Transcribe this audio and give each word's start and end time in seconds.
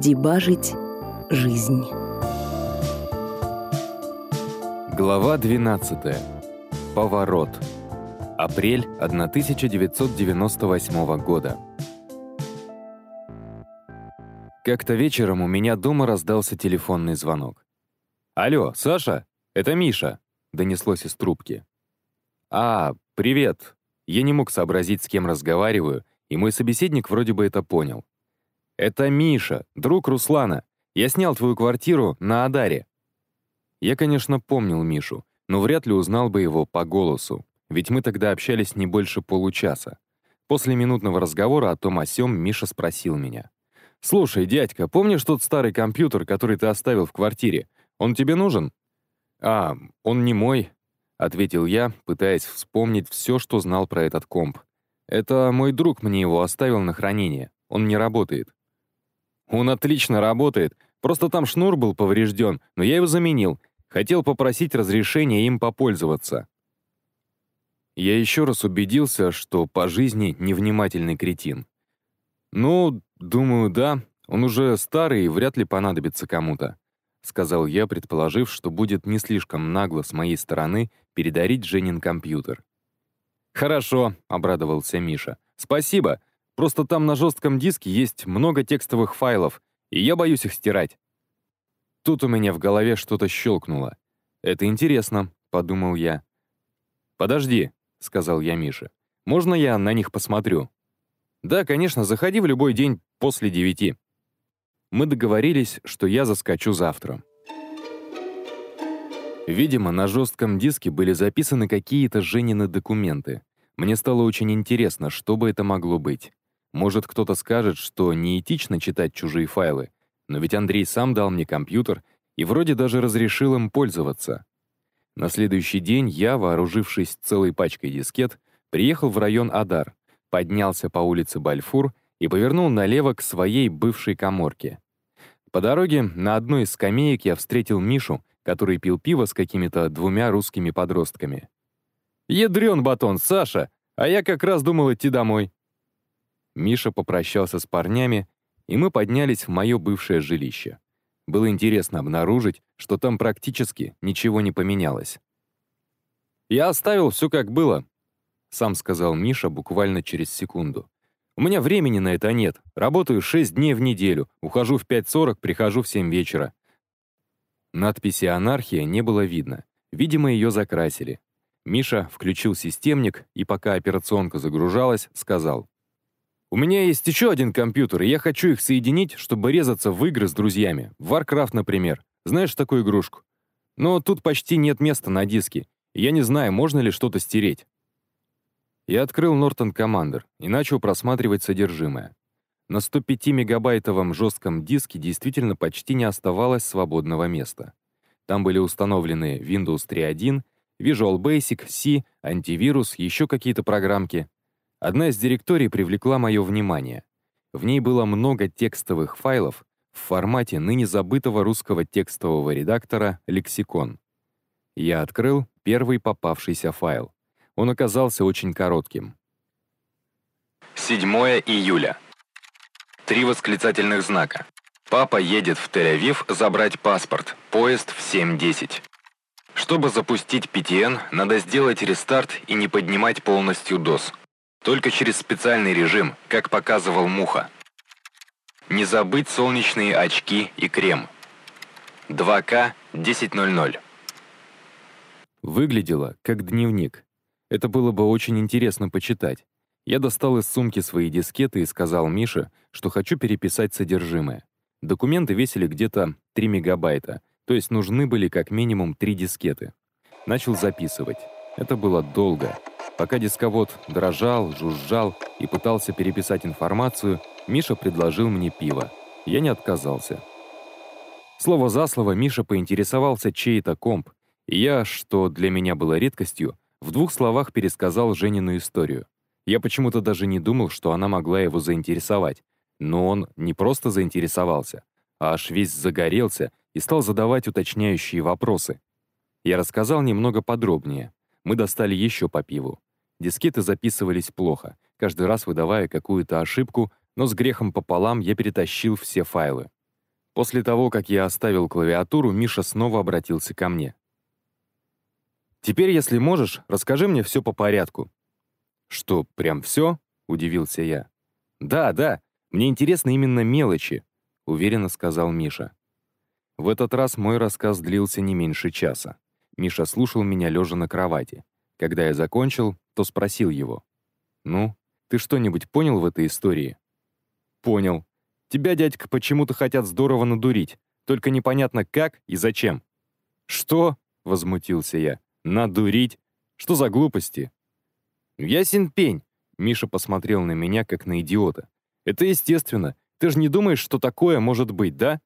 Дебажить 0.00 0.74
жизнь. 1.28 1.82
Глава 4.96 5.36
12. 5.38 6.16
Поворот. 6.94 7.48
Апрель 8.38 8.86
1998 9.00 11.24
года. 11.24 11.58
Как-то 14.64 14.94
вечером 14.94 15.42
у 15.42 15.48
меня 15.48 15.74
дома 15.74 16.06
раздался 16.06 16.56
телефонный 16.56 17.16
звонок. 17.16 17.66
«Алло, 18.36 18.72
Саша? 18.76 19.26
Это 19.56 19.74
Миша»,— 19.74 20.20
донеслось 20.52 21.06
из 21.06 21.16
трубки. 21.16 21.64
«А, 22.52 22.92
привет». 23.16 23.74
Я 24.06 24.22
не 24.22 24.32
мог 24.32 24.52
сообразить, 24.52 25.02
с 25.02 25.08
кем 25.08 25.26
разговариваю, 25.26 26.04
и 26.28 26.36
мой 26.36 26.52
собеседник 26.52 27.10
вроде 27.10 27.32
бы 27.32 27.44
это 27.44 27.64
понял. 27.64 28.04
«Это 28.78 29.10
Миша, 29.10 29.64
друг 29.74 30.06
Руслана. 30.06 30.62
Я 30.94 31.08
снял 31.08 31.34
твою 31.34 31.56
квартиру 31.56 32.16
на 32.20 32.44
Адаре». 32.44 32.86
Я, 33.80 33.96
конечно, 33.96 34.38
помнил 34.38 34.82
Мишу, 34.84 35.24
но 35.48 35.60
вряд 35.60 35.86
ли 35.86 35.92
узнал 35.92 36.30
бы 36.30 36.42
его 36.42 36.64
по 36.64 36.84
голосу, 36.84 37.44
ведь 37.68 37.90
мы 37.90 38.02
тогда 38.02 38.30
общались 38.30 38.76
не 38.76 38.86
больше 38.86 39.20
получаса. 39.20 39.98
После 40.46 40.76
минутного 40.76 41.20
разговора 41.20 41.72
о 41.72 41.76
том 41.76 41.98
о 41.98 42.06
сём 42.06 42.36
Миша 42.38 42.66
спросил 42.66 43.16
меня. 43.16 43.50
«Слушай, 44.00 44.46
дядька, 44.46 44.86
помнишь 44.86 45.24
тот 45.24 45.42
старый 45.42 45.72
компьютер, 45.72 46.24
который 46.24 46.56
ты 46.56 46.68
оставил 46.68 47.04
в 47.04 47.12
квартире? 47.12 47.68
Он 47.98 48.14
тебе 48.14 48.36
нужен?» 48.36 48.72
«А, 49.42 49.76
он 50.04 50.24
не 50.24 50.34
мой»,— 50.34 50.70
ответил 51.18 51.66
я, 51.66 51.92
пытаясь 52.04 52.44
вспомнить 52.44 53.08
все, 53.10 53.40
что 53.40 53.58
знал 53.58 53.88
про 53.88 54.04
этот 54.04 54.24
комп. 54.26 54.58
«Это 55.08 55.50
мой 55.52 55.72
друг 55.72 56.04
мне 56.04 56.20
его 56.20 56.42
оставил 56.42 56.78
на 56.78 56.92
хранение. 56.92 57.50
Он 57.68 57.88
не 57.88 57.96
работает». 57.96 58.48
Он 59.48 59.70
отлично 59.70 60.20
работает. 60.20 60.76
Просто 61.00 61.28
там 61.28 61.46
шнур 61.46 61.76
был 61.76 61.94
поврежден, 61.94 62.60
но 62.76 62.82
я 62.82 62.96
его 62.96 63.06
заменил. 63.06 63.60
Хотел 63.88 64.22
попросить 64.22 64.74
разрешения 64.74 65.46
им 65.46 65.58
попользоваться. 65.58 66.46
Я 67.96 68.18
еще 68.18 68.44
раз 68.44 68.64
убедился, 68.64 69.32
что 69.32 69.66
по 69.66 69.88
жизни 69.88 70.36
невнимательный 70.38 71.16
кретин. 71.16 71.66
«Ну, 72.52 73.02
думаю, 73.18 73.70
да. 73.70 74.02
Он 74.26 74.44
уже 74.44 74.76
старый 74.76 75.24
и 75.24 75.28
вряд 75.28 75.56
ли 75.56 75.64
понадобится 75.64 76.26
кому-то»,— 76.26 76.78
сказал 77.22 77.66
я, 77.66 77.86
предположив, 77.86 78.50
что 78.50 78.70
будет 78.70 79.06
не 79.06 79.18
слишком 79.18 79.72
нагло 79.72 80.02
с 80.02 80.12
моей 80.12 80.36
стороны 80.36 80.90
передарить 81.14 81.64
Женин 81.64 82.00
компьютер. 82.00 82.62
«Хорошо»,— 83.54 84.14
обрадовался 84.28 85.00
Миша. 85.00 85.38
«Спасибо. 85.56 86.20
Просто 86.58 86.84
там 86.84 87.06
на 87.06 87.14
жестком 87.14 87.60
диске 87.60 87.88
есть 87.88 88.26
много 88.26 88.64
текстовых 88.64 89.14
файлов, 89.14 89.62
и 89.90 90.00
я 90.00 90.16
боюсь 90.16 90.44
их 90.44 90.52
стирать. 90.52 90.98
Тут 92.02 92.24
у 92.24 92.28
меня 92.28 92.52
в 92.52 92.58
голове 92.58 92.96
что-то 92.96 93.28
щелкнуло. 93.28 93.96
«Это 94.42 94.66
интересно»,— 94.66 95.32
подумал 95.52 95.94
я. 95.94 96.24
«Подожди»,— 97.16 97.70
сказал 98.00 98.40
я 98.40 98.56
Мише. 98.56 98.90
«Можно 99.24 99.54
я 99.54 99.78
на 99.78 99.92
них 99.92 100.10
посмотрю?» 100.10 100.68
«Да, 101.44 101.64
конечно, 101.64 102.02
заходи 102.02 102.40
в 102.40 102.46
любой 102.46 102.72
день 102.72 103.00
после 103.20 103.50
девяти». 103.50 103.94
Мы 104.90 105.06
договорились, 105.06 105.78
что 105.84 106.08
я 106.08 106.24
заскочу 106.24 106.72
завтра. 106.72 107.22
Видимо, 109.46 109.92
на 109.92 110.08
жестком 110.08 110.58
диске 110.58 110.90
были 110.90 111.12
записаны 111.12 111.68
какие-то 111.68 112.20
Женины 112.20 112.66
документы. 112.66 113.42
Мне 113.76 113.94
стало 113.94 114.22
очень 114.22 114.50
интересно, 114.50 115.08
что 115.08 115.36
бы 115.36 115.50
это 115.50 115.62
могло 115.62 116.00
быть. 116.00 116.32
Может, 116.72 117.06
кто-то 117.06 117.34
скажет, 117.34 117.76
что 117.76 118.12
неэтично 118.12 118.80
читать 118.80 119.14
чужие 119.14 119.46
файлы, 119.46 119.90
но 120.28 120.38
ведь 120.38 120.54
Андрей 120.54 120.84
сам 120.84 121.14
дал 121.14 121.30
мне 121.30 121.46
компьютер 121.46 122.02
и 122.36 122.44
вроде 122.44 122.74
даже 122.74 123.00
разрешил 123.00 123.54
им 123.54 123.70
пользоваться. 123.70 124.44
На 125.16 125.28
следующий 125.28 125.80
день 125.80 126.08
я, 126.08 126.38
вооружившись 126.38 127.18
целой 127.22 127.52
пачкой 127.52 127.90
дискет, 127.90 128.38
приехал 128.70 129.08
в 129.08 129.18
район 129.18 129.50
Адар, 129.52 129.94
поднялся 130.30 130.90
по 130.90 131.00
улице 131.00 131.40
Бальфур 131.40 131.92
и 132.20 132.28
повернул 132.28 132.68
налево 132.68 133.14
к 133.14 133.22
своей 133.22 133.68
бывшей 133.68 134.14
коморке. 134.14 134.78
По 135.50 135.60
дороге 135.60 136.02
на 136.02 136.36
одной 136.36 136.62
из 136.62 136.72
скамеек 136.72 137.24
я 137.24 137.34
встретил 137.34 137.80
Мишу, 137.80 138.22
который 138.42 138.78
пил 138.78 138.98
пиво 138.98 139.24
с 139.24 139.34
какими-то 139.34 139.88
двумя 139.88 140.30
русскими 140.30 140.70
подростками. 140.70 141.48
«Ядрен 142.28 142.82
батон, 142.82 143.18
Саша! 143.18 143.70
А 143.96 144.06
я 144.06 144.22
как 144.22 144.44
раз 144.44 144.62
думал 144.62 144.92
идти 144.92 145.08
домой», 145.08 145.50
Миша 146.58 146.90
попрощался 146.90 147.58
с 147.58 147.66
парнями, 147.66 148.28
и 148.66 148.76
мы 148.76 148.90
поднялись 148.90 149.46
в 149.46 149.48
мое 149.48 149.78
бывшее 149.78 150.20
жилище. 150.20 150.78
Было 151.26 151.48
интересно 151.48 152.00
обнаружить, 152.00 152.62
что 152.76 152.98
там 152.98 153.16
практически 153.16 153.94
ничего 154.02 154.40
не 154.40 154.50
поменялось. 154.50 155.20
«Я 156.50 156.68
оставил 156.68 157.10
все 157.10 157.30
как 157.30 157.52
было»,— 157.52 157.86
сам 158.50 158.74
сказал 158.74 159.14
Миша 159.14 159.48
буквально 159.50 160.02
через 160.02 160.30
секунду. 160.30 160.90
«У 161.36 161.42
меня 161.42 161.60
времени 161.60 162.00
на 162.00 162.14
это 162.14 162.32
нет. 162.32 162.60
Работаю 162.74 163.22
6 163.22 163.54
дней 163.54 163.74
в 163.74 163.80
неделю, 163.80 164.28
ухожу 164.42 164.78
в 164.78 164.84
5.40, 164.84 165.36
прихожу 165.40 165.82
в 165.82 165.88
7 165.88 166.10
вечера». 166.10 166.52
Надписи 167.72 168.24
«Анархия» 168.24 168.84
не 168.84 169.02
было 169.02 169.24
видно. 169.24 169.64
Видимо, 169.92 170.32
ее 170.32 170.50
закрасили. 170.50 171.20
Миша 171.64 172.08
включил 172.10 172.54
системник 172.54 173.26
и, 173.34 173.44
пока 173.44 173.74
операционка 173.74 174.38
загружалась, 174.38 175.08
сказал. 175.12 175.68
У 176.50 176.56
меня 176.56 176.84
есть 176.84 177.06
еще 177.06 177.30
один 177.30 177.52
компьютер, 177.52 178.02
и 178.02 178.08
я 178.08 178.18
хочу 178.18 178.50
их 178.50 178.60
соединить, 178.60 179.14
чтобы 179.14 179.52
резаться 179.52 179.92
в 179.92 180.04
игры 180.06 180.28
с 180.28 180.32
друзьями. 180.32 180.92
Warcraft, 181.00 181.50
например. 181.52 182.02
Знаешь 182.24 182.54
такую 182.54 182.82
игрушку? 182.82 183.22
Но 183.76 184.00
тут 184.00 184.22
почти 184.22 184.56
нет 184.56 184.80
места 184.80 185.10
на 185.10 185.24
диске, 185.24 185.66
я 185.94 186.10
не 186.12 186.22
знаю, 186.22 186.52
можно 186.52 186.78
ли 186.78 186.90
что-то 186.90 187.18
стереть. 187.18 187.66
Я 188.86 189.02
открыл 189.02 189.34
Norton 189.34 189.74
Commander 189.74 190.22
и 190.38 190.48
начал 190.48 190.80
просматривать 190.80 191.42
содержимое. 191.42 192.14
На 192.68 192.78
105-мегабайтовом 192.78 194.14
жестком 194.14 194.64
диске 194.64 194.98
действительно 194.98 195.56
почти 195.56 195.94
не 195.94 196.04
оставалось 196.04 196.64
свободного 196.64 197.24
места. 197.24 197.72
Там 198.26 198.44
были 198.44 198.58
установлены 198.58 199.38
Windows 199.38 199.88
3.1, 199.88 200.42
Visual 200.80 201.18
Basic, 201.18 201.66
C, 201.66 202.04
антивирус, 202.22 202.94
еще 202.94 203.26
какие-то 203.26 203.62
программки. 203.62 204.28
Одна 204.80 205.08
из 205.08 205.16
директорий 205.18 205.68
привлекла 205.68 206.18
мое 206.18 206.40
внимание. 206.42 207.02
В 207.52 207.64
ней 207.64 207.80
было 207.80 208.04
много 208.04 208.48
текстовых 208.48 209.16
файлов 209.16 209.64
в 209.92 209.98
формате 209.98 210.60
ныне 210.60 210.86
забытого 210.86 211.42
русского 211.42 211.84
текстового 211.84 212.52
редактора 212.52 213.18
«Лексикон». 213.26 213.98
Я 214.76 215.02
открыл 215.02 215.46
первый 215.64 215.98
попавшийся 215.98 216.70
файл. 216.70 217.12
Он 217.56 217.70
оказался 217.70 218.24
очень 218.24 218.54
коротким. 218.54 219.16
7 220.76 221.02
июля. 221.46 221.98
Три 223.04 223.24
восклицательных 223.24 224.02
знака. 224.02 224.46
Папа 224.88 225.16
едет 225.16 225.58
в 225.58 225.68
Тель-Авив 225.70 226.32
забрать 226.32 226.78
паспорт. 226.78 227.36
Поезд 227.50 227.90
в 227.90 227.98
7.10. 227.98 228.80
Чтобы 229.54 229.88
запустить 229.88 230.46
PTN, 230.46 231.00
надо 231.10 231.40
сделать 231.40 231.82
рестарт 231.82 232.40
и 232.46 232.54
не 232.54 232.68
поднимать 232.68 233.24
полностью 233.24 233.78
DOS. 233.78 234.12
Только 234.68 234.90
через 234.90 235.16
специальный 235.16 235.72
режим, 235.72 236.14
как 236.28 236.50
показывал 236.50 237.08
Муха. 237.08 237.48
Не 238.68 238.84
забыть 238.84 239.30
солнечные 239.30 239.96
очки 239.96 240.50
и 240.58 240.68
крем. 240.68 241.08
2К 242.10 242.74
10.00. 242.92 243.78
Выглядело 245.40 246.16
как 246.20 246.44
дневник. 246.44 247.06
Это 247.50 247.68
было 247.68 247.92
бы 247.92 248.04
очень 248.04 248.38
интересно 248.38 248.90
почитать. 248.90 249.46
Я 249.86 250.00
достал 250.00 250.36
из 250.36 250.46
сумки 250.46 250.80
свои 250.80 251.08
дискеты 251.08 251.62
и 251.62 251.64
сказал 251.64 252.06
Мише, 252.08 252.50
что 252.70 252.90
хочу 252.90 253.16
переписать 253.16 253.72
содержимое. 253.72 254.44
Документы 254.82 255.32
весили 255.32 255.66
где-то 255.66 256.14
3 256.34 256.46
мегабайта, 256.46 257.22
то 257.46 257.54
есть 257.54 257.70
нужны 257.70 258.06
были 258.06 258.28
как 258.28 258.50
минимум 258.50 258.94
3 258.94 259.14
дискеты. 259.14 259.72
Начал 260.26 260.54
записывать. 260.54 261.20
Это 261.56 261.74
было 261.74 262.02
долго. 262.02 262.54
Пока 262.98 263.20
дисковод 263.20 263.78
дрожал, 263.86 264.50
жужжал 264.50 265.16
и 265.38 265.46
пытался 265.46 265.92
переписать 265.92 266.44
информацию, 266.44 267.20
Миша 267.46 267.76
предложил 267.76 268.28
мне 268.28 268.50
пиво. 268.50 268.90
Я 269.24 269.38
не 269.38 269.48
отказался. 269.48 270.20
Слово 271.38 271.68
за 271.68 271.86
слово 271.86 272.12
Миша 272.12 272.42
поинтересовался, 272.42 273.32
чей 273.32 273.60
это 273.60 273.76
комп, 273.76 274.10
и 274.48 274.58
я, 274.58 274.84
что 274.84 275.28
для 275.28 275.48
меня 275.48 275.76
было 275.76 275.96
редкостью, 275.96 276.58
в 276.80 276.90
двух 276.90 277.12
словах 277.12 277.52
пересказал 277.52 278.14
Женину 278.14 278.56
историю. 278.56 279.06
Я 279.46 279.60
почему-то 279.60 280.00
даже 280.00 280.26
не 280.26 280.40
думал, 280.40 280.68
что 280.68 280.90
она 280.90 281.06
могла 281.06 281.40
его 281.40 281.60
заинтересовать. 281.60 282.42
Но 282.80 283.06
он 283.06 283.28
не 283.36 283.54
просто 283.54 283.90
заинтересовался, 283.90 284.82
а 285.20 285.34
аж 285.34 285.50
весь 285.50 285.72
загорелся 285.72 286.50
и 286.74 286.80
стал 286.80 287.02
задавать 287.02 287.46
уточняющие 287.46 288.22
вопросы. 288.22 288.80
Я 289.44 289.56
рассказал 289.56 290.02
немного 290.02 290.42
подробнее. 290.42 291.12
Мы 291.44 291.54
достали 291.54 291.94
еще 291.94 292.28
по 292.28 292.42
пиву. 292.42 292.80
Дискеты 293.20 293.62
записывались 293.62 294.30
плохо, 294.30 294.76
каждый 294.96 295.26
раз 295.26 295.46
выдавая 295.46 295.88
какую-то 295.88 296.40
ошибку, 296.40 296.92
но 297.16 297.26
с 297.26 297.34
грехом 297.34 297.72
пополам 297.72 298.20
я 298.20 298.36
перетащил 298.36 298.94
все 298.94 299.24
файлы. 299.24 299.70
После 300.34 300.62
того, 300.62 300.88
как 300.88 301.08
я 301.08 301.24
оставил 301.24 301.68
клавиатуру, 301.68 302.30
Миша 302.30 302.62
снова 302.62 303.00
обратился 303.00 303.54
ко 303.54 303.68
мне. 303.68 303.96
«Теперь, 305.62 305.90
если 305.90 306.18
можешь, 306.18 306.62
расскажи 306.68 307.08
мне 307.08 307.24
все 307.24 307.42
по 307.42 307.52
порядку». 307.52 308.10
«Что, 308.88 309.24
прям 309.34 309.62
все?»— 309.62 309.98
удивился 310.28 310.82
я. 310.82 311.08
«Да, 311.60 311.92
да, 311.92 312.22
мне 312.50 312.68
интересны 312.68 313.14
именно 313.14 313.40
мелочи»,— 313.40 314.04
уверенно 314.46 314.88
сказал 314.88 315.32
Миша. 315.32 315.72
В 316.56 316.68
этот 316.68 316.94
раз 316.94 317.16
мой 317.16 317.38
рассказ 317.38 317.80
длился 317.80 318.20
не 318.20 318.34
меньше 318.34 318.70
часа. 318.70 319.18
Миша 319.56 319.84
слушал 319.86 320.22
меня 320.22 320.48
лежа 320.48 320.76
на 320.76 320.88
кровати. 320.88 321.44
Когда 321.78 322.06
я 322.06 322.14
закончил, 322.14 322.76
то 322.98 323.04
спросил 323.04 323.48
его. 323.48 323.84
«Ну, 324.44 324.74
ты 325.08 325.18
что-нибудь 325.18 325.70
понял 325.70 326.00
в 326.00 326.04
этой 326.04 326.26
истории?» 326.26 326.76
«Понял. 327.62 328.04
Тебя, 328.48 328.74
дядька, 328.74 329.08
почему-то 329.08 329.54
хотят 329.54 329.86
здорово 329.86 330.24
надурить. 330.24 330.80
Только 331.06 331.30
непонятно 331.30 331.84
как 331.84 332.20
и 332.26 332.34
зачем». 332.34 332.82
«Что?»— 333.46 333.98
возмутился 334.24 334.98
я. 334.98 335.20
«Надурить? 335.44 336.18
Что 336.56 336.74
за 336.74 336.88
глупости?» 336.88 337.52
«Ясен 338.36 338.90
пень!»— 338.90 339.22
Миша 339.58 339.86
посмотрел 339.86 340.42
на 340.42 340.52
меня, 340.52 340.84
как 340.84 341.06
на 341.06 341.20
идиота. 341.20 341.68
«Это 342.04 342.24
естественно. 342.24 342.96
Ты 343.18 343.30
же 343.30 343.38
не 343.38 343.48
думаешь, 343.48 343.78
что 343.78 344.00
такое 344.00 344.40
может 344.40 344.72
быть, 344.72 344.96
да?» 344.96 345.20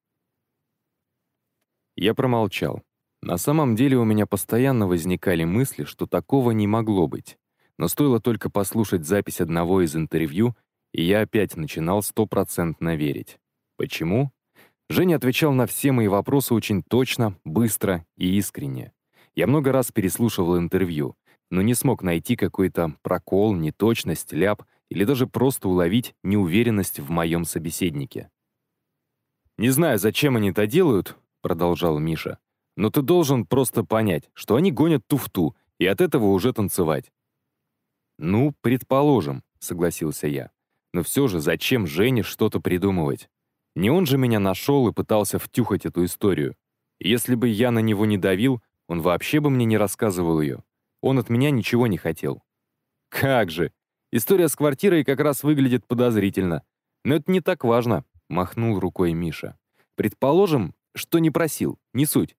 Я 1.96 2.12
промолчал. 2.12 2.82
На 3.22 3.38
самом 3.38 3.76
деле 3.76 3.96
у 3.96 4.04
меня 4.04 4.26
постоянно 4.26 4.86
возникали 4.86 5.44
мысли, 5.44 5.84
что 5.84 6.06
такого 6.06 6.50
не 6.50 6.66
могло 6.66 7.06
быть. 7.06 7.38
Но 7.78 7.88
стоило 7.88 8.20
только 8.20 8.50
послушать 8.50 9.06
запись 9.06 9.40
одного 9.40 9.82
из 9.82 9.96
интервью, 9.96 10.54
и 10.92 11.02
я 11.02 11.22
опять 11.22 11.56
начинал 11.56 12.02
стопроцентно 12.02 12.96
верить. 12.96 13.38
Почему? 13.76 14.30
Женя 14.88 15.16
отвечал 15.16 15.52
на 15.52 15.66
все 15.66 15.92
мои 15.92 16.08
вопросы 16.08 16.54
очень 16.54 16.82
точно, 16.82 17.36
быстро 17.44 18.04
и 18.16 18.36
искренне. 18.36 18.92
Я 19.34 19.46
много 19.46 19.72
раз 19.72 19.90
переслушивал 19.90 20.58
интервью, 20.58 21.16
но 21.50 21.62
не 21.62 21.74
смог 21.74 22.02
найти 22.02 22.36
какой-то 22.36 22.94
прокол, 23.02 23.54
неточность, 23.54 24.32
ляп 24.32 24.64
или 24.90 25.04
даже 25.04 25.26
просто 25.26 25.69
уловить 25.69 26.14
неуверенность 26.22 27.00
в 27.00 27.10
моем 27.10 27.44
собеседнике. 27.44 28.30
«Не 29.56 29.70
знаю, 29.70 29.98
зачем 29.98 30.36
они 30.36 30.50
это 30.50 30.66
делают, 30.66 31.16
продолжал 31.42 31.98
Миша. 31.98 32.38
«Но 32.76 32.88
ты 32.88 33.02
должен 33.02 33.44
просто 33.44 33.84
понять, 33.84 34.30
что 34.32 34.56
они 34.56 34.72
гонят 34.72 35.06
туфту, 35.06 35.54
и 35.78 35.84
от 35.84 36.00
этого 36.00 36.26
уже 36.26 36.54
танцевать». 36.54 37.12
«Ну, 38.22 38.54
предположим»,— 38.60 39.42
согласился 39.58 40.28
я. 40.28 40.52
«Но 40.92 41.02
все 41.02 41.26
же 41.26 41.40
зачем 41.40 41.88
Жене 41.88 42.22
что-то 42.22 42.60
придумывать? 42.60 43.28
Не 43.74 43.90
он 43.90 44.06
же 44.06 44.16
меня 44.16 44.38
нашел 44.38 44.86
и 44.86 44.92
пытался 44.92 45.40
втюхать 45.40 45.86
эту 45.86 46.04
историю. 46.04 46.54
если 47.00 47.34
бы 47.34 47.48
я 47.48 47.72
на 47.72 47.80
него 47.80 48.06
не 48.06 48.16
давил, 48.16 48.62
он 48.86 49.00
вообще 49.00 49.40
бы 49.40 49.50
мне 49.50 49.64
не 49.64 49.76
рассказывал 49.76 50.40
ее. 50.40 50.62
Он 51.00 51.19
от 51.19 51.30
меня 51.30 51.50
ничего 51.50 51.88
не 51.88 51.98
хотел». 51.98 52.44
«Как 53.08 53.50
же! 53.50 53.72
История 54.12 54.46
с 54.46 54.54
квартирой 54.54 55.02
как 55.02 55.19
раз 55.19 55.42
выглядит 55.42 55.84
подозрительно. 55.84 56.62
Но 57.04 57.16
это 57.16 57.28
не 57.28 57.40
так 57.40 57.64
важно»,— 57.64 58.04
махнул 58.28 58.78
рукой 58.78 59.14
Миша. 59.14 59.58
«Предположим, 59.96 60.76
что 60.94 61.19
не 61.19 61.32
просил, 61.32 61.76
не 61.92 62.06
суть. 62.06 62.36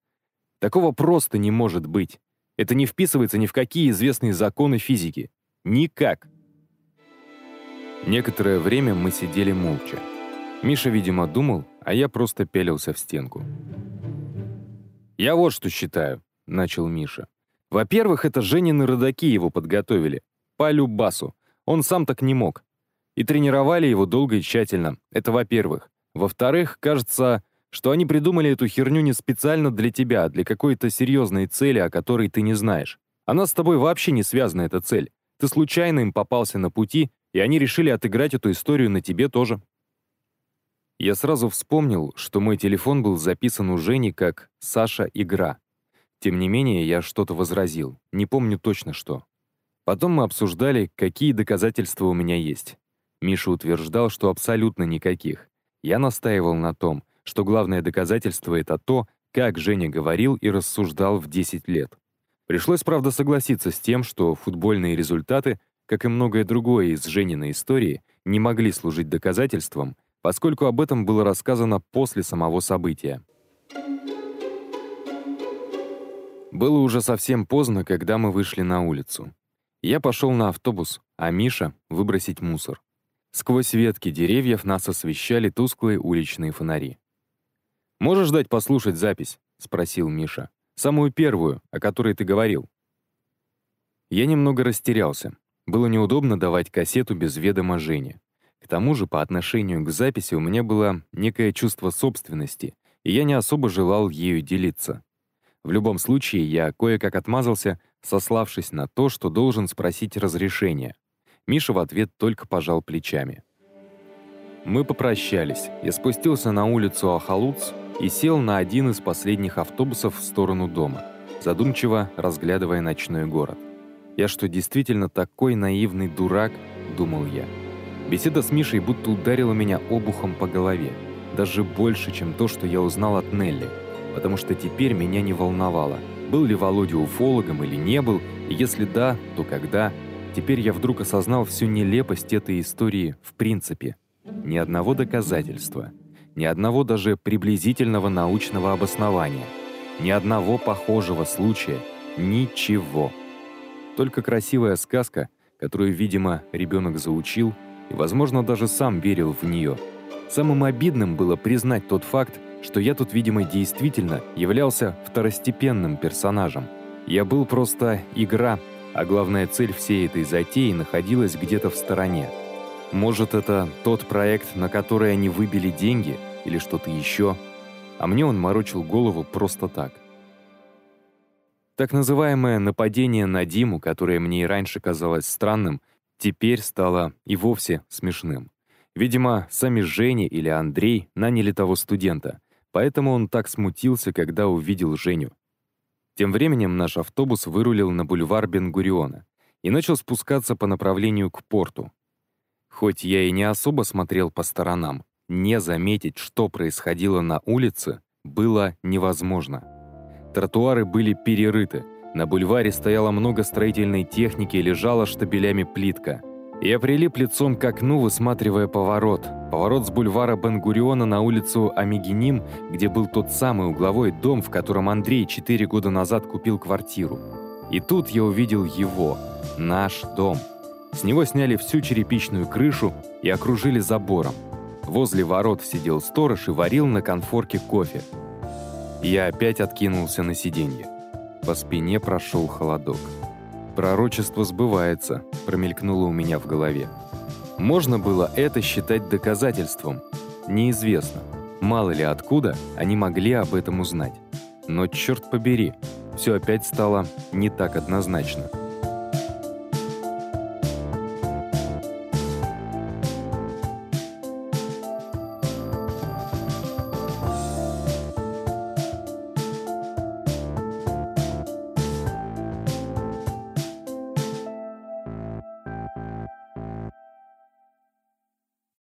Такого 0.60 0.92
просто 0.92 1.36
не 1.36 1.50
может 1.50 1.86
быть. 1.86 2.20
Это 2.56 2.74
не 2.74 2.86
вписывается 2.86 3.36
ни 3.36 3.44
в 3.44 3.52
какие 3.52 3.90
известные 3.90 4.32
законы 4.32 4.78
физики. 4.78 5.30
Никак. 5.66 6.28
Некоторое 8.06 8.58
время 8.58 8.94
мы 8.94 9.10
сидели 9.10 9.52
молча. 9.52 9.98
Миша, 10.62 10.90
видимо, 10.90 11.26
думал, 11.26 11.64
а 11.80 11.94
я 11.94 12.10
просто 12.10 12.44
пелился 12.44 12.92
в 12.92 12.98
стенку. 12.98 13.42
«Я 15.16 15.36
вот 15.36 15.54
что 15.54 15.70
считаю»,— 15.70 16.22
начал 16.46 16.86
Миша. 16.86 17.28
«Во-первых, 17.70 18.26
это 18.26 18.42
Женины 18.42 18.84
родаки 18.84 19.26
его 19.26 19.48
подготовили. 19.48 20.20
По 20.58 20.70
любасу. 20.70 21.34
Он 21.64 21.82
сам 21.82 22.04
так 22.04 22.20
не 22.20 22.34
мог. 22.34 22.62
И 23.16 23.24
тренировали 23.24 23.86
его 23.86 24.04
долго 24.04 24.36
и 24.36 24.42
тщательно. 24.42 24.98
Это 25.12 25.32
во-первых. 25.32 25.88
Во-вторых, 26.12 26.76
кажется, 26.78 27.42
что 27.70 27.90
они 27.90 28.04
придумали 28.04 28.50
эту 28.50 28.66
херню 28.66 29.00
не 29.00 29.14
специально 29.14 29.70
для 29.70 29.90
тебя, 29.90 30.24
а 30.24 30.28
для 30.28 30.44
какой-то 30.44 30.90
серьезной 30.90 31.46
цели, 31.46 31.78
о 31.78 31.88
которой 31.88 32.28
ты 32.28 32.42
не 32.42 32.52
знаешь. 32.52 32.98
Она 33.24 33.46
с 33.46 33.54
тобой 33.54 33.78
вообще 33.78 34.12
не 34.12 34.22
связана, 34.22 34.60
эта 34.60 34.82
цель. 34.82 35.10
Ты 35.38 35.48
случайно 35.48 36.00
им 36.00 36.12
попался 36.12 36.58
на 36.58 36.70
пути, 36.70 37.10
и 37.32 37.40
они 37.40 37.58
решили 37.58 37.90
отыграть 37.90 38.34
эту 38.34 38.50
историю 38.50 38.90
на 38.90 39.00
тебе 39.00 39.28
тоже. 39.28 39.60
Я 40.98 41.14
сразу 41.14 41.48
вспомнил, 41.48 42.12
что 42.16 42.40
мой 42.40 42.56
телефон 42.56 43.02
был 43.02 43.16
записан 43.16 43.70
у 43.70 43.78
Жени 43.78 44.12
как 44.12 44.50
«Саша 44.60 45.10
Игра». 45.12 45.58
Тем 46.20 46.38
не 46.38 46.48
менее, 46.48 46.86
я 46.86 47.02
что-то 47.02 47.34
возразил, 47.34 47.98
не 48.12 48.26
помню 48.26 48.58
точно 48.58 48.92
что. 48.92 49.24
Потом 49.84 50.12
мы 50.12 50.22
обсуждали, 50.22 50.90
какие 50.94 51.32
доказательства 51.32 52.06
у 52.06 52.14
меня 52.14 52.36
есть. 52.36 52.78
Миша 53.20 53.50
утверждал, 53.50 54.08
что 54.08 54.30
абсолютно 54.30 54.84
никаких. 54.84 55.48
Я 55.82 55.98
настаивал 55.98 56.54
на 56.54 56.74
том, 56.74 57.02
что 57.24 57.44
главное 57.44 57.82
доказательство— 57.82 58.54
это 58.58 58.78
то, 58.78 59.06
как 59.32 59.58
Женя 59.58 59.88
говорил 59.88 60.36
и 60.36 60.48
рассуждал 60.48 61.18
в 61.18 61.28
10 61.28 61.68
лет. 61.68 61.98
Пришлось, 62.46 62.84
правда, 62.84 63.10
согласиться 63.10 63.70
с 63.70 63.80
тем, 63.80 64.02
что 64.02 64.34
футбольные 64.34 64.96
результаты, 64.96 65.58
как 65.86 66.04
и 66.04 66.08
многое 66.08 66.44
другое 66.44 66.88
из 66.88 67.04
Жениной 67.04 67.52
истории, 67.52 68.02
не 68.24 68.38
могли 68.38 68.70
служить 68.72 69.08
доказательством, 69.08 69.96
поскольку 70.22 70.66
об 70.66 70.80
этом 70.80 71.06
было 71.06 71.24
рассказано 71.24 71.80
после 71.80 72.22
самого 72.22 72.60
события. 72.60 73.22
Было 76.52 76.78
уже 76.78 77.00
совсем 77.00 77.46
поздно, 77.46 77.84
когда 77.84 78.16
мы 78.16 78.30
вышли 78.30 78.62
на 78.62 78.82
улицу. 78.82 79.34
Я 79.82 80.00
пошел 80.00 80.30
на 80.30 80.50
автобус, 80.50 81.00
а 81.16 81.30
Миша— 81.30 81.74
выбросить 81.90 82.40
мусор. 82.40 82.80
Сквозь 83.32 83.74
ветки 83.74 84.10
деревьев 84.10 84.64
нас 84.64 84.88
освещали 84.88 85.50
тусклые 85.50 85.98
уличные 85.98 86.52
фонари. 86.52 86.98
«Можешь 88.00 88.30
дать 88.30 88.48
послушать 88.48 88.96
запись?»— 88.96 89.40
спросил 89.58 90.08
Миша. 90.08 90.50
«Самую 90.76 91.12
первую, 91.12 91.60
о 91.70 91.80
которой 91.80 92.14
ты 92.14 92.24
говорил». 92.24 92.68
Я 94.10 94.26
немного 94.26 94.64
растерялся. 94.64 95.36
Было 95.66 95.86
неудобно 95.86 96.38
давать 96.38 96.70
кассету 96.70 97.14
без 97.14 97.36
ведома 97.36 97.78
Жени. 97.78 98.16
К 98.60 98.68
тому 98.68 98.94
же, 98.94 99.06
по 99.06 99.22
отношению 99.22 99.84
к 99.84 99.90
записи 99.90 100.34
у 100.34 100.40
меня 100.40 100.62
было 100.62 101.02
некое 101.12 101.52
чувство 101.52 101.90
собственности, 101.90 102.74
и 103.02 103.12
я 103.12 103.24
не 103.24 103.34
особо 103.34 103.68
желал 103.68 104.08
ею 104.08 104.40
делиться. 104.40 105.02
В 105.62 105.70
любом 105.70 105.98
случае, 105.98 106.44
я 106.44 106.72
кое-как 106.72 107.14
отмазался, 107.14 107.80
сославшись 108.02 108.72
на 108.72 108.86
то, 108.88 109.08
что 109.08 109.30
должен 109.30 109.68
спросить 109.68 110.16
разрешения. 110.16 110.94
Миша 111.46 111.72
в 111.72 111.78
ответ 111.78 112.10
только 112.16 112.46
пожал 112.46 112.82
плечами. 112.82 113.42
Мы 114.64 114.84
попрощались. 114.84 115.68
Я 115.82 115.92
спустился 115.92 116.50
на 116.50 116.64
улицу 116.66 117.14
Ахалуц 117.14 117.72
и 118.00 118.08
сел 118.08 118.38
на 118.38 118.58
один 118.58 118.90
из 118.90 119.00
последних 119.00 119.58
автобусов 119.58 120.18
в 120.18 120.22
сторону 120.22 120.68
дома, 120.68 121.02
задумчиво 121.40 122.10
разглядывая 122.16 122.80
ночной 122.80 123.26
город. 123.26 123.58
«Я 124.16 124.28
что, 124.28 124.48
действительно 124.48 125.08
такой 125.08 125.54
наивный 125.54 126.08
дурак?»— 126.08 126.52
думал 126.96 127.26
я. 127.26 127.44
Беседа 128.08 128.42
с 128.42 128.50
Мишей 128.52 128.80
будто 128.80 129.10
ударила 129.10 129.52
меня 129.52 129.80
обухом 129.90 130.34
по 130.34 130.46
голове. 130.46 130.92
Даже 131.36 131.64
больше, 131.64 132.12
чем 132.12 132.32
то, 132.32 132.48
что 132.48 132.66
я 132.66 132.80
узнал 132.80 133.16
от 133.16 133.32
Нелли. 133.32 133.68
Потому 134.14 134.36
что 134.36 134.54
теперь 134.54 134.92
меня 134.92 135.20
не 135.20 135.32
волновало, 135.32 135.98
был 136.30 136.44
ли 136.44 136.54
Володя 136.54 136.96
уфологом 136.96 137.64
или 137.64 137.76
не 137.76 138.00
был, 138.02 138.20
и 138.48 138.54
если 138.54 138.84
да, 138.84 139.16
то 139.36 139.42
когда. 139.42 139.92
Теперь 140.36 140.60
я 140.60 140.72
вдруг 140.72 141.00
осознал 141.00 141.44
всю 141.44 141.66
нелепость 141.66 142.32
этой 142.32 142.60
истории 142.60 143.16
в 143.22 143.34
принципе. 143.34 143.96
Ни 144.24 144.58
одного 144.58 144.94
доказательства— 144.94 145.92
ни 146.34 146.44
одного 146.44 146.84
даже 146.84 147.16
приблизительного 147.16 148.08
научного 148.08 148.72
обоснования, 148.72 149.46
ни 150.00 150.10
одного 150.10 150.58
похожего 150.58 151.24
случая, 151.24 151.78
ничего. 152.16 153.12
Только 153.96 154.22
красивая 154.22 154.76
сказка, 154.76 155.28
которую, 155.58 155.94
видимо, 155.94 156.42
ребенок 156.52 156.98
заучил 156.98 157.54
и, 157.90 157.94
возможно, 157.94 158.44
даже 158.44 158.66
сам 158.66 159.00
верил 159.00 159.32
в 159.32 159.44
нее. 159.44 159.78
Самым 160.28 160.64
обидным 160.64 161.16
было 161.16 161.36
признать 161.36 161.86
тот 161.86 162.02
факт, 162.02 162.40
что 162.62 162.80
я 162.80 162.94
тут, 162.94 163.12
видимо, 163.12 163.44
действительно 163.44 164.20
являлся 164.36 164.96
второстепенным 165.06 165.96
персонажем. 165.96 166.64
Я 167.06 167.24
был 167.24 167.44
просто 167.44 168.00
игра, 168.14 168.58
а 168.94 169.04
главная 169.04 169.46
цель 169.46 169.72
всей 169.72 170.06
этой 170.06 170.24
затеи 170.24 170.72
находилась 170.72 171.36
где-то 171.36 171.70
в 171.70 171.76
стороне. 171.76 172.28
Может, 172.94 173.34
это 173.34 173.68
тот 173.84 174.06
проект, 174.06 174.56
на 174.56 174.70
который 174.70 175.12
они 175.12 175.28
выбили 175.28 175.70
деньги, 175.70 176.16
или 176.46 176.56
что-то 176.58 176.90
еще, 176.90 177.36
а 177.98 178.06
мне 178.06 178.24
он 178.24 178.40
морочил 178.40 178.82
голову 178.82 179.22
просто 179.22 179.68
так. 179.68 179.92
Так 181.76 181.92
называемое 181.92 182.58
нападение 182.58 183.26
на 183.26 183.44
Диму, 183.44 183.80
которое 183.80 184.18
мне 184.18 184.44
и 184.44 184.46
раньше 184.46 184.80
казалось 184.80 185.26
странным, 185.26 185.82
теперь 186.16 186.62
стало 186.62 187.12
и 187.26 187.36
вовсе 187.36 187.82
смешным. 187.88 188.50
Видимо, 188.94 189.46
сами 189.50 189.82
Женя 189.82 190.26
или 190.26 190.48
Андрей 190.48 191.10
наняли 191.14 191.52
того 191.52 191.76
студента, 191.76 192.40
Поэтому 192.74 193.12
он 193.12 193.28
так 193.28 193.48
смутился, 193.48 194.12
когда 194.12 194.48
увидел 194.48 194.96
Женю. 194.96 195.30
Тем 196.16 196.32
временем 196.32 196.76
наш 196.76 196.96
автобус 196.96 197.46
вырулил 197.46 197.92
на 197.92 198.04
бульвар 198.04 198.48
Бенгуриона 198.48 199.26
и 199.62 199.70
начал 199.70 199.96
спускаться 199.96 200.56
по 200.56 200.66
направлению 200.66 201.30
к 201.30 201.44
порту. 201.44 201.92
Хоть 202.74 203.04
я 203.04 203.22
и 203.22 203.30
не 203.30 203.44
особо 203.44 203.82
смотрел 203.82 204.30
по 204.30 204.42
сторонам, 204.42 205.04
не 205.28 205.60
заметить, 205.60 206.18
что 206.18 206.48
происходило 206.48 207.20
на 207.20 207.40
улице, 207.46 208.00
было 208.24 208.74
невозможно. 208.82 209.62
Тротуары 210.34 210.84
были 210.84 211.14
перерыты, 211.14 211.84
на 212.14 212.26
бульваре 212.26 212.72
стояло 212.72 213.10
много 213.10 213.44
строительной 213.44 214.04
техники 214.04 214.56
и 214.56 214.62
лежала 214.62 215.06
штабелями 215.06 215.62
плитка— 215.64 216.20
я 216.60 216.78
прилип 216.78 217.18
лицом 217.18 217.56
к 217.56 217.64
окну, 217.64 217.98
высматривая 217.98 218.68
поворот. 218.68 219.28
Поворот 219.50 219.86
с 219.86 219.90
бульвара 219.90 220.36
Бенгуриона 220.36 221.04
на 221.04 221.20
улицу 221.20 221.72
Амигиним, 221.74 222.42
где 222.70 222.88
был 222.88 223.06
тот 223.06 223.32
самый 223.32 223.68
угловой 223.68 224.12
дом, 224.12 224.40
в 224.40 224.50
котором 224.50 224.88
Андрей 224.88 225.26
четыре 225.26 225.66
года 225.66 225.90
назад 225.90 226.26
купил 226.26 226.58
квартиру. 226.58 227.18
И 227.70 227.80
тут 227.80 228.08
я 228.08 228.24
увидел 228.24 228.64
его, 228.64 229.18
наш 229.58 230.02
дом. 230.16 230.38
С 230.94 231.02
него 231.02 231.24
сняли 231.24 231.56
всю 231.56 231.80
черепичную 231.80 232.46
крышу 232.46 232.94
и 233.22 233.28
окружили 233.28 233.80
забором. 233.80 234.34
Возле 234.84 235.24
ворот 235.24 235.62
сидел 235.62 236.00
сторож 236.00 236.48
и 236.48 236.50
варил 236.50 236.86
на 236.86 237.02
конфорке 237.02 237.58
кофе. 237.58 238.02
Я 239.02 239.26
опять 239.26 239.60
откинулся 239.60 240.22
на 240.22 240.34
сиденье. 240.34 240.86
По 241.44 241.54
спине 241.54 242.00
прошел 242.00 242.46
холодок. 242.46 242.98
«Пророчество 243.76 244.44
сбывается»,— 244.44 245.24
промелькнуло 245.46 246.06
у 246.06 246.12
меня 246.12 246.38
в 246.38 246.46
голове. 246.46 246.88
Можно 247.58 247.98
было 247.98 248.30
это 248.36 248.60
считать 248.62 249.08
доказательством? 249.08 250.00
Неизвестно. 250.48 251.22
Мало 251.60 251.90
ли 251.90 252.02
откуда 252.02 252.56
они 252.76 252.96
могли 252.96 253.32
об 253.32 253.54
этом 253.54 253.80
узнать. 253.80 254.14
Но 254.66 254.86
черт 254.86 255.30
побери, 255.30 255.72
все 256.16 256.34
опять 256.34 256.66
стало 256.66 257.06
не 257.32 257.50
так 257.50 257.76
однозначно. 257.76 258.44